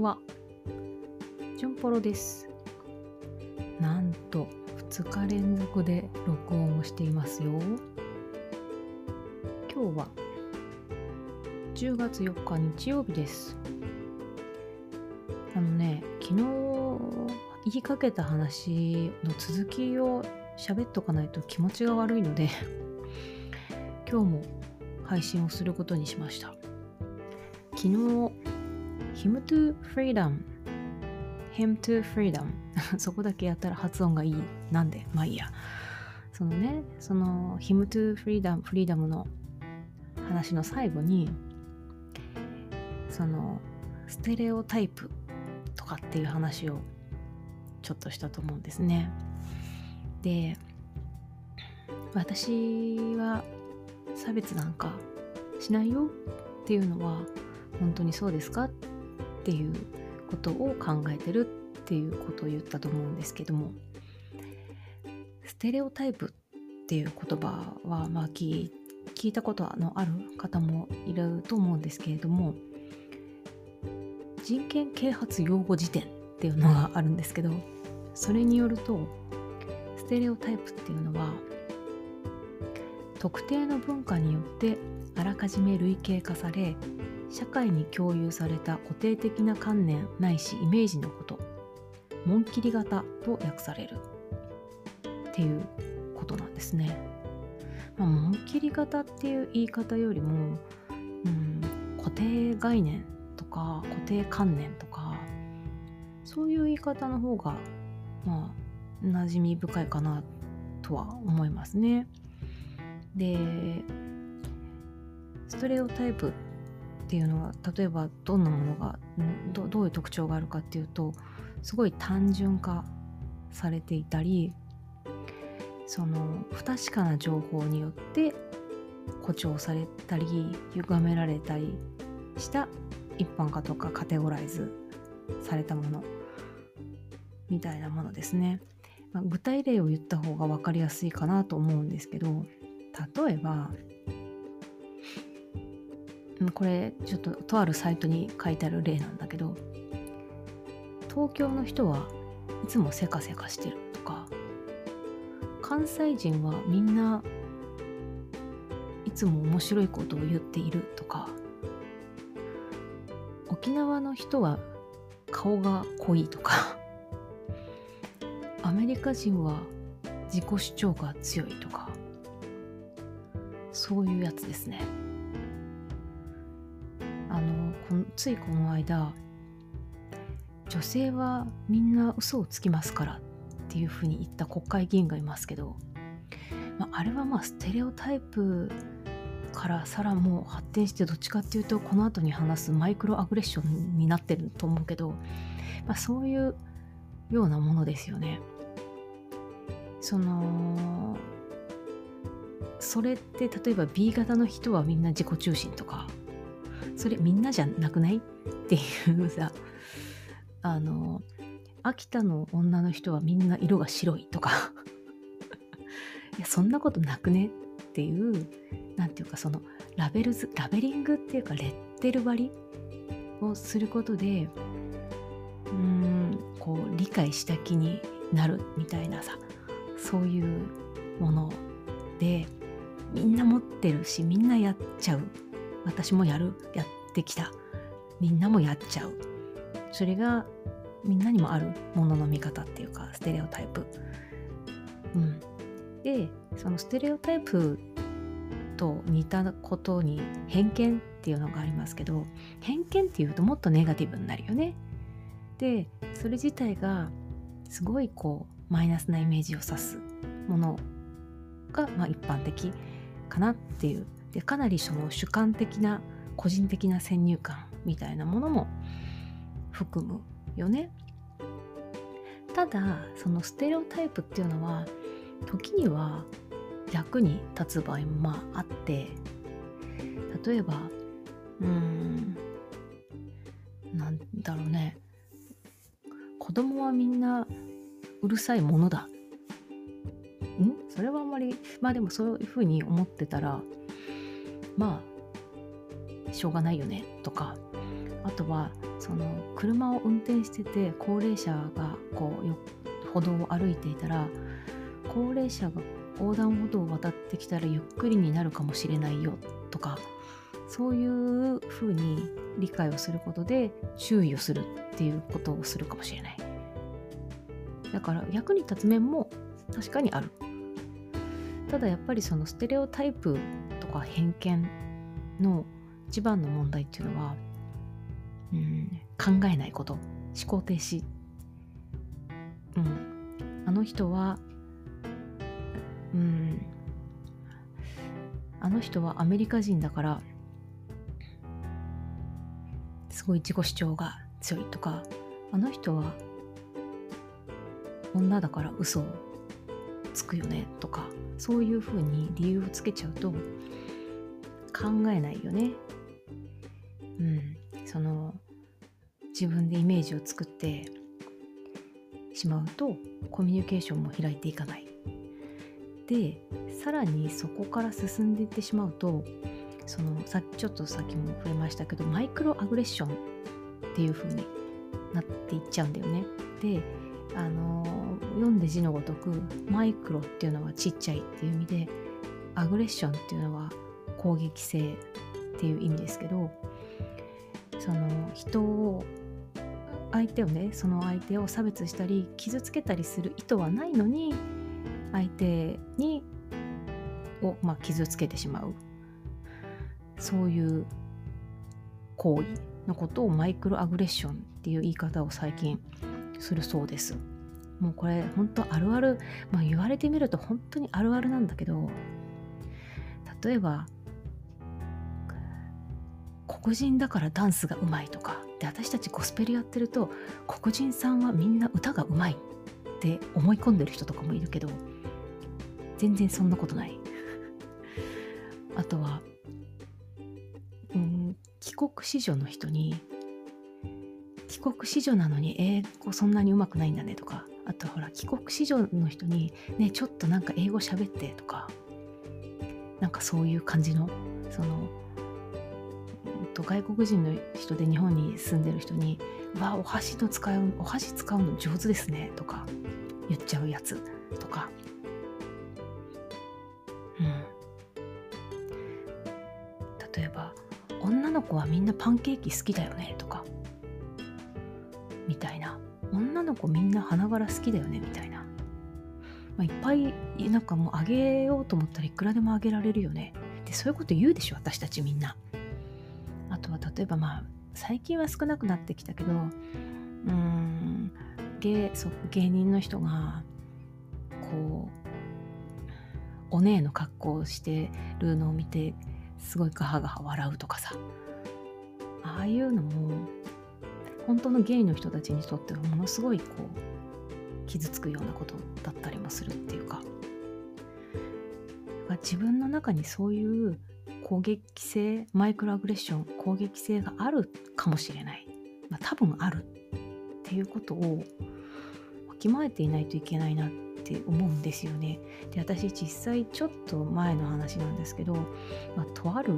[0.00, 0.18] んは。
[1.58, 2.48] ジョンポロです。
[3.78, 4.48] なんと
[4.90, 7.50] 2日連続で録音をしていますよ。
[9.72, 10.08] 今日は
[11.74, 13.56] 10月4日日曜日です。
[15.54, 16.44] あのね、昨日
[17.66, 20.22] 言いかけた話の続きを
[20.56, 22.48] 喋っとかないと気持ちが悪いので、
[24.10, 24.42] 今日も
[25.04, 26.54] 配信をすることにしました。
[27.76, 28.32] 昨日、
[29.22, 30.38] Him to Freedom.
[31.52, 32.46] Him to Freedom.
[32.98, 34.34] そこだけやったら発音がいい。
[34.70, 35.06] なんで？
[35.12, 35.46] まあいいや。
[36.32, 39.26] そのねその Him to Freedom Freedom の
[40.28, 41.28] 話の最後に
[43.10, 43.60] その
[44.06, 45.10] ステレオタイプ
[45.76, 46.78] とかっていう話を
[47.82, 49.10] ちょっとしたと思うんですね。
[50.22, 50.56] で
[52.14, 53.44] 私は
[54.14, 54.92] 差別なんか
[55.60, 56.06] しないよ
[56.62, 57.18] っていうのは
[57.78, 58.64] 本当にそうですか？
[58.64, 58.70] っ
[59.40, 59.74] っていう
[60.28, 61.46] ことを考えてる
[61.80, 63.72] っていうことを言ったと思うんですけども
[65.44, 68.70] ステレオタイプっていう言葉はまあ聞
[69.14, 72.54] 聞いたことのある方もいると思うんですけれども
[74.44, 76.06] 人権啓発用語辞典っ
[76.38, 77.50] ていうのがあるんですけど
[78.14, 79.06] それによると
[79.96, 81.32] ステレオタイプっていうのは
[83.18, 84.78] 特定の文化によって
[85.16, 86.74] あらかじめ類型化され
[87.30, 91.38] 社会に共有された固定的な観念ないしイメージのこと
[92.26, 93.96] 紋切り型と訳される
[95.30, 95.62] っていう
[96.16, 96.98] ことなんですね。
[97.96, 100.58] まあ、紋切り型っていう言い方よりも、
[101.24, 101.60] うん、
[101.98, 103.04] 固定概念
[103.36, 105.18] とか固定観念とか
[106.24, 107.56] そういう言い方の方が
[108.26, 108.52] ま
[109.02, 110.22] あ馴染み深いかな
[110.82, 112.06] とは思いますね。
[113.14, 113.36] で
[115.48, 116.32] ストレオタイプっ
[117.10, 118.96] ていうのは例えばどんなものが
[119.52, 121.12] どどういう特徴があるかっていうと
[121.60, 122.84] すごい単純化
[123.50, 124.52] されていたり
[125.88, 128.32] その不確かな情報によって
[129.22, 130.24] 誇張されたり
[130.74, 131.74] 歪められたり
[132.38, 132.68] した
[133.18, 134.72] 一般化とかカテゴライズ
[135.42, 136.04] されたもの
[137.48, 138.60] みたいなものですね、
[139.12, 142.44] ま、具体例を言った方が分かりやすいかなと思うんですけど
[143.26, 143.72] 例えば
[146.48, 149.54] これちょっととあるサイトに書いてある例なんだけど
[151.08, 152.08] 東京の人は
[152.64, 154.26] いつもせかせかしてるとか
[155.60, 157.22] 関西人はみんな
[159.04, 161.28] いつも面白いことを言っているとか
[163.48, 164.58] 沖縄の人は
[165.30, 166.76] 顔が濃いとか
[168.62, 169.60] アメリカ人は
[170.32, 171.90] 自己主張が強いとか
[173.72, 174.80] そういうやつですね。
[178.16, 179.12] ついこの間
[180.68, 183.20] 女性はみんな嘘をつきますからっ
[183.68, 185.76] ていうふうに言った国会議員がいますけど、
[186.78, 188.70] まあ、あれはまあステレオタイプ
[189.52, 195.10] からさらもう発展してどっちかっていうとこの後に話すマイクロアグレッションになってると思うけど、
[195.86, 196.54] まあ、そういう
[197.30, 198.40] ようなものですよね。
[200.00, 201.16] その
[202.78, 206.06] それって例えば B 型の人はみんな自己中心とか
[207.00, 208.18] それみんなじゃなくない？
[208.18, 208.20] っ
[208.68, 208.78] てい
[209.18, 209.50] うさ
[210.60, 211.22] あの
[211.82, 214.50] 秋田の女の人はみんな色が白いとか。
[216.36, 217.46] いやそんなことなくね？
[217.46, 218.46] っていう
[218.96, 219.62] なんていうかその
[219.96, 222.52] ラベルズラベリングっていうかレッテル割り
[223.40, 224.46] をすることで
[225.66, 227.98] うーんこう理解した気に
[228.30, 229.38] なるみたいなさ
[229.96, 230.66] そういう
[231.18, 231.52] もの
[232.18, 232.46] で
[233.14, 235.20] みんな持ってるしみんなやっちゃう。
[235.84, 237.50] 私もやるやってきた。
[238.20, 239.14] みんなもやっちゃう。
[239.92, 240.46] それが
[241.04, 243.86] みんなにもあるものの見方っていうかステレオタイプ。
[245.14, 245.40] うん。
[246.02, 247.78] でそのステレオタイプ
[248.76, 252.24] と似たことに偏見っていうのがありますけど
[252.60, 254.74] 偏見っていうともっとネガティブになるよね。
[255.58, 257.10] でそれ自体が
[257.68, 259.98] すごいこうマイナスなイメージを指す
[260.48, 260.78] もの
[261.72, 262.72] が、まあ、一般的
[263.28, 266.00] かなっていうでかなりその主観的な
[266.36, 268.66] 個人的な先入観みたいなものも
[269.70, 270.20] 含む
[270.56, 270.92] よね。
[272.54, 274.86] ただそのステレオタイプっていうのは
[275.46, 276.24] 時には
[276.92, 279.08] 役に立つ場合もまああって
[280.44, 280.74] 例えば
[281.60, 282.36] うーん
[283.92, 284.96] なんだろうね。
[286.38, 287.46] 子供はみんな
[288.22, 289.08] うるさいものだ。
[290.60, 290.74] ん？
[290.88, 293.60] それはあんまりまあでもそういうふうに思ってたら
[294.76, 295.02] ま
[296.28, 297.56] あしょうがないよねとか
[298.24, 299.26] あとはそその
[299.56, 304.28] 車を運転してて高齢者がこう歩道を歩いていたら
[305.12, 305.82] 高齢者が
[306.20, 309.36] 横断歩道を渡ってきたらゆっくりになるかもしれないよ
[309.72, 309.98] とか
[310.68, 314.62] そういうふうに理解をすることで注意をする
[314.92, 316.36] っていうことをするかもしれない。
[317.92, 319.28] だから役に立つ面も
[319.74, 320.30] 確かにある。
[321.68, 323.40] ただやっぱりそのステレオタイプと
[323.90, 324.68] か偏見
[325.40, 325.64] の
[326.08, 327.34] 一番の問題っていうのは、
[328.52, 331.02] うん、考えないこと思考停止、
[332.76, 334.38] うん、あの人は
[336.14, 336.66] うん。
[338.60, 340.20] あの人はアメリカ人だから
[343.08, 345.02] すごい自己主張が強いとか
[345.50, 346.12] あの人は
[348.14, 349.06] 女だから嘘を
[350.12, 351.06] つくよねとか
[351.38, 353.32] そういうふうに理由をつけちゃうと
[354.70, 355.72] 考えないよね。
[357.18, 357.56] うん、
[357.86, 358.34] その
[359.28, 360.84] 自分でイメージを作って
[362.34, 362.96] しまうと
[363.30, 364.86] コミュニケーションも開いていかない。
[366.06, 366.42] で
[366.82, 369.24] さらにそこから進んでいってしまうと
[369.86, 374.44] そのさちょっとさっきも触れましたけどマイクロアグレッションっていう風に
[375.14, 376.24] なっていっちゃうんだよね。
[376.60, 376.82] で
[377.36, 377.84] あの
[378.34, 379.30] 読んで字のごとく
[379.68, 381.88] マイクロっていうのはちっちゃいっていう意味で
[382.54, 383.70] アグレッションっていうのは
[384.20, 386.50] 攻撃性っていう意味ですけど
[387.78, 389.02] その人を
[390.12, 394.34] 相手をねその相手を差別したり傷つけたりする意図はないのに
[395.12, 396.22] 相手に
[397.42, 398.74] を、まあ、傷つけてしまう
[400.18, 400.84] そういう
[402.16, 402.46] 行為
[402.86, 405.80] のことをマイクロアグレッションっていう言い方を最近
[406.38, 407.16] するそうです。
[407.80, 409.18] もうこれ本当あるある、
[409.50, 411.88] まあ、言われてみると本当にあるあるなんだけど
[413.42, 413.86] 例えば
[416.62, 418.42] 黒人だからダンスがうまいとか。
[418.58, 420.10] で私たちゴスペルやってると
[420.46, 424.68] 黒人さんはみんな歌がうまいって思い込んでる人とかもいるけど
[425.96, 426.98] 全然そんなことない。
[428.76, 429.22] あとは
[430.94, 432.94] うん帰国子女の人に
[434.48, 437.46] 帰国子女なのに英語そんなにうまくないんだねとか。
[437.66, 441.68] あとほら帰国子女の人にねちょっとなんか英語喋ってとか。
[443.00, 444.10] なんかそういう感じの
[444.50, 444.90] その
[446.54, 449.18] と外国人の人で日本に住んでる人に
[449.60, 452.66] 「わお箸の使うお箸使うの上手ですね」とか
[453.28, 454.00] 言っちゃうやつ
[454.38, 454.68] とか。
[457.18, 457.26] うん。
[460.12, 460.52] 例えば
[461.00, 463.44] 「女の子はみんなパンケーキ好きだよね」とか。
[465.28, 465.78] みたいな
[466.12, 468.38] 女の子みんな花柄好きだよねみたいな、
[469.56, 470.12] まあ、いっぱい
[470.50, 473.32] なんかもうあげようと思ったらいくらでもあげられるよね。
[473.64, 475.36] でそういうこと言うでしょ私たちみんな。
[476.94, 477.44] 例えばまあ
[477.74, 479.34] 最近は少なくなってきたけどう
[480.32, 481.12] ん
[481.60, 483.42] 芸そ芸人の人が
[484.50, 484.88] こ
[486.50, 488.94] うお姉の格好をしてるのを見て
[489.38, 490.94] すごいガハガハ笑うとかさ。
[492.22, 493.26] ああいうのも
[494.26, 496.44] 本当のゲイの人たちにとってはものすごいこ
[497.64, 500.02] う傷つくようなことだったりもするっていうか
[502.22, 503.78] 自分の中にそういう
[504.30, 508.46] 攻撃性マイクロアグレッション攻撃性があるかもしれない、
[508.88, 509.66] まあ、多分あるっ
[510.44, 511.24] ていうことを
[512.28, 513.70] わきまえていないといけないなっ
[514.04, 515.18] て思うんですよね。
[515.50, 518.34] で私実際ちょっと前の話なんですけど、
[518.96, 519.56] まあ、とある、う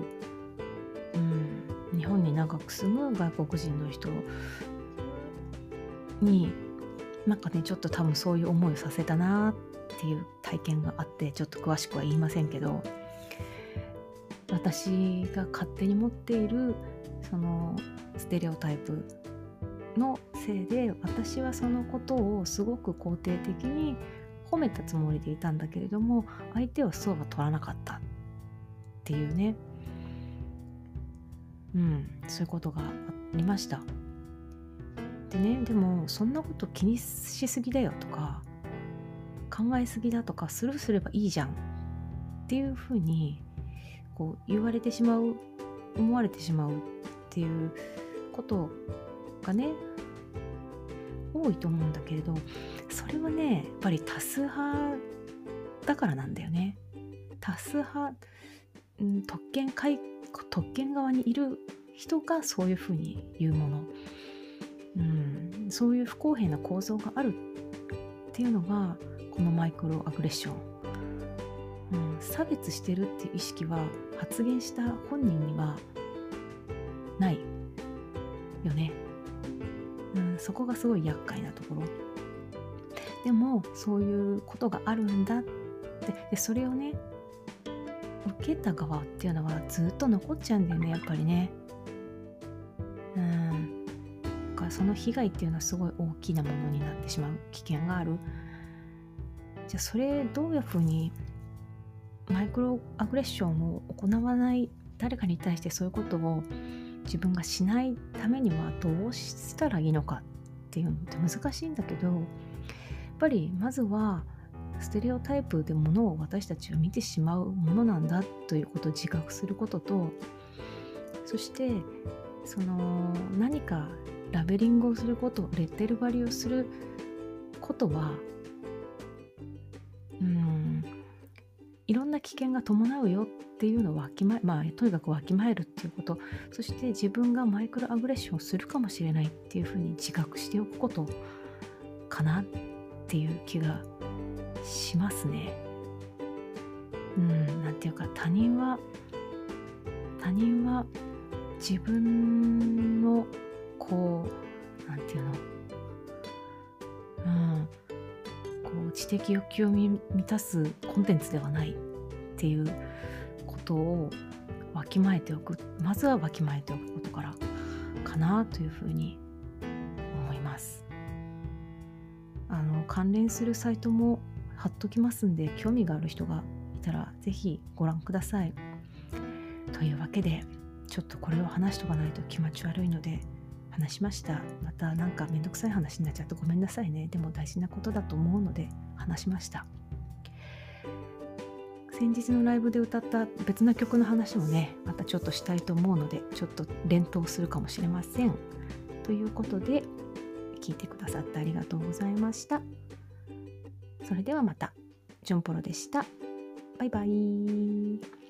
[1.95, 4.09] ん、日本に長く住む外国人の人
[6.23, 6.51] に
[7.27, 9.55] なんかねちょっと多分そういう思いをさせたなっ
[10.01, 12.83] ていう体験があってちょっと詳しくは言いませんけど
[14.53, 16.75] 私が勝手に持っている
[17.29, 17.75] その
[18.17, 19.05] ステレオタイプ
[19.97, 23.97] のせいで私はそのことをすごく肯定的に
[24.51, 28.01] 褒めたつもりでいたんだけれども相手はそうは取らなかったっ
[29.05, 29.57] ていうね。
[31.75, 32.93] うんそういうことがあ
[33.35, 33.81] りました。
[35.31, 38.43] でねでもそんなこと気にしすぎだよとか
[39.51, 41.53] 考えすぎだとかスルーすればいいじゃんっ
[42.47, 43.43] ていうふうに
[44.15, 45.37] こう言われてしまう
[45.97, 46.75] 思われてしまうっ
[47.31, 47.71] ていう
[48.33, 48.71] こと
[49.43, 49.69] がね
[51.35, 52.35] 多いと思うんだけれど
[52.91, 54.97] それはねやっぱり多数派
[55.87, 56.77] だからなんだよね。
[57.41, 58.15] 多数派、
[59.01, 59.99] うん、特権会
[60.51, 61.59] 特権側にいる
[61.95, 63.85] 人がそういうふうに言うもの、
[64.97, 67.35] うん、そういう不公平な構造がある
[68.29, 68.97] っていうのが
[69.33, 70.55] このマイクロアグレッション、
[72.23, 73.85] 差別してるっていう意識は
[74.17, 75.77] 発言した本人には
[77.19, 77.39] ない
[78.65, 78.93] よね。
[80.15, 81.83] うんそこがすごい厄介なところ。
[83.25, 85.53] でもそういうことがあるんだって。
[86.31, 86.95] でそれをね
[88.41, 91.51] 受けた側っていうのはずっと残っちゃうんだよねやっぱりね。
[93.17, 93.85] うん。
[94.57, 97.33] だかその被害っていうのはすごい大きなものになってしまう。
[97.53, 98.19] 危険がある。
[99.69, 101.13] じゃあそれどういうふうに
[102.31, 106.43] マイクロアグレッションを行わない誰かに対してそういうことを
[107.05, 110.23] 自分がしないためにはどうしたらいいのかっ
[110.71, 112.17] ていうのって難しいんだけどやっ
[113.19, 114.25] ぱりまずは
[114.81, 120.11] ステレオタイプでものを私たちは見てしまうものなんだということを自覚することと
[121.25, 121.71] そして
[122.45, 123.89] その何か
[124.33, 126.67] ラベリングをすることレッテル貼りをする
[127.61, 128.13] ことは
[131.87, 133.27] いろんな危険が伴うよっ
[133.59, 136.19] ていうのをわきまえまあとにかくわきまえるっていうこと
[136.51, 141.09] そして自分がマイクロアグレッションをするかもしれないっていうふうに自覚しておくこと
[142.09, 142.45] かなっ
[143.09, 143.83] ていう気が
[144.65, 145.53] しますね。
[147.17, 148.79] うん、なんていうか他人は
[150.21, 150.87] 他人は
[151.59, 153.27] 自分の
[153.79, 154.27] こ
[154.87, 155.52] うなんていうの？
[159.19, 160.65] 的欲求を満たす
[160.95, 161.75] コンテンツではないっ
[162.37, 162.67] ていう
[163.47, 164.11] ことを
[164.73, 167.35] わきまえておくまずはわきまえておくことから
[168.05, 169.19] かなというふうに
[170.25, 170.85] 思います
[172.49, 174.21] あの関連するサイトも
[174.57, 176.43] 貼っときますんで興味がある人が
[176.75, 178.53] いたら是非ご覧ください。
[179.73, 180.45] というわけで
[180.87, 183.21] ちょっとこれを話しとかないと気持ち悪いので
[183.71, 184.43] 話しました。
[184.63, 187.09] またなんかめんどくさい話になっちゃってごめんなさいね。
[187.09, 188.69] でも大事なことだと思うので
[189.03, 189.67] 話しました。
[191.91, 198.35] 先日のライブで歌った別の曲の話もねまたちょっとしたいと思うのでちょっと連投するかもしれません。
[199.05, 199.85] ということで
[200.61, 202.61] 聞いてくださってありがとうございました。
[204.05, 204.73] それではまた。
[205.23, 206.05] ジョンポロでした。
[206.79, 208.22] バイバイ。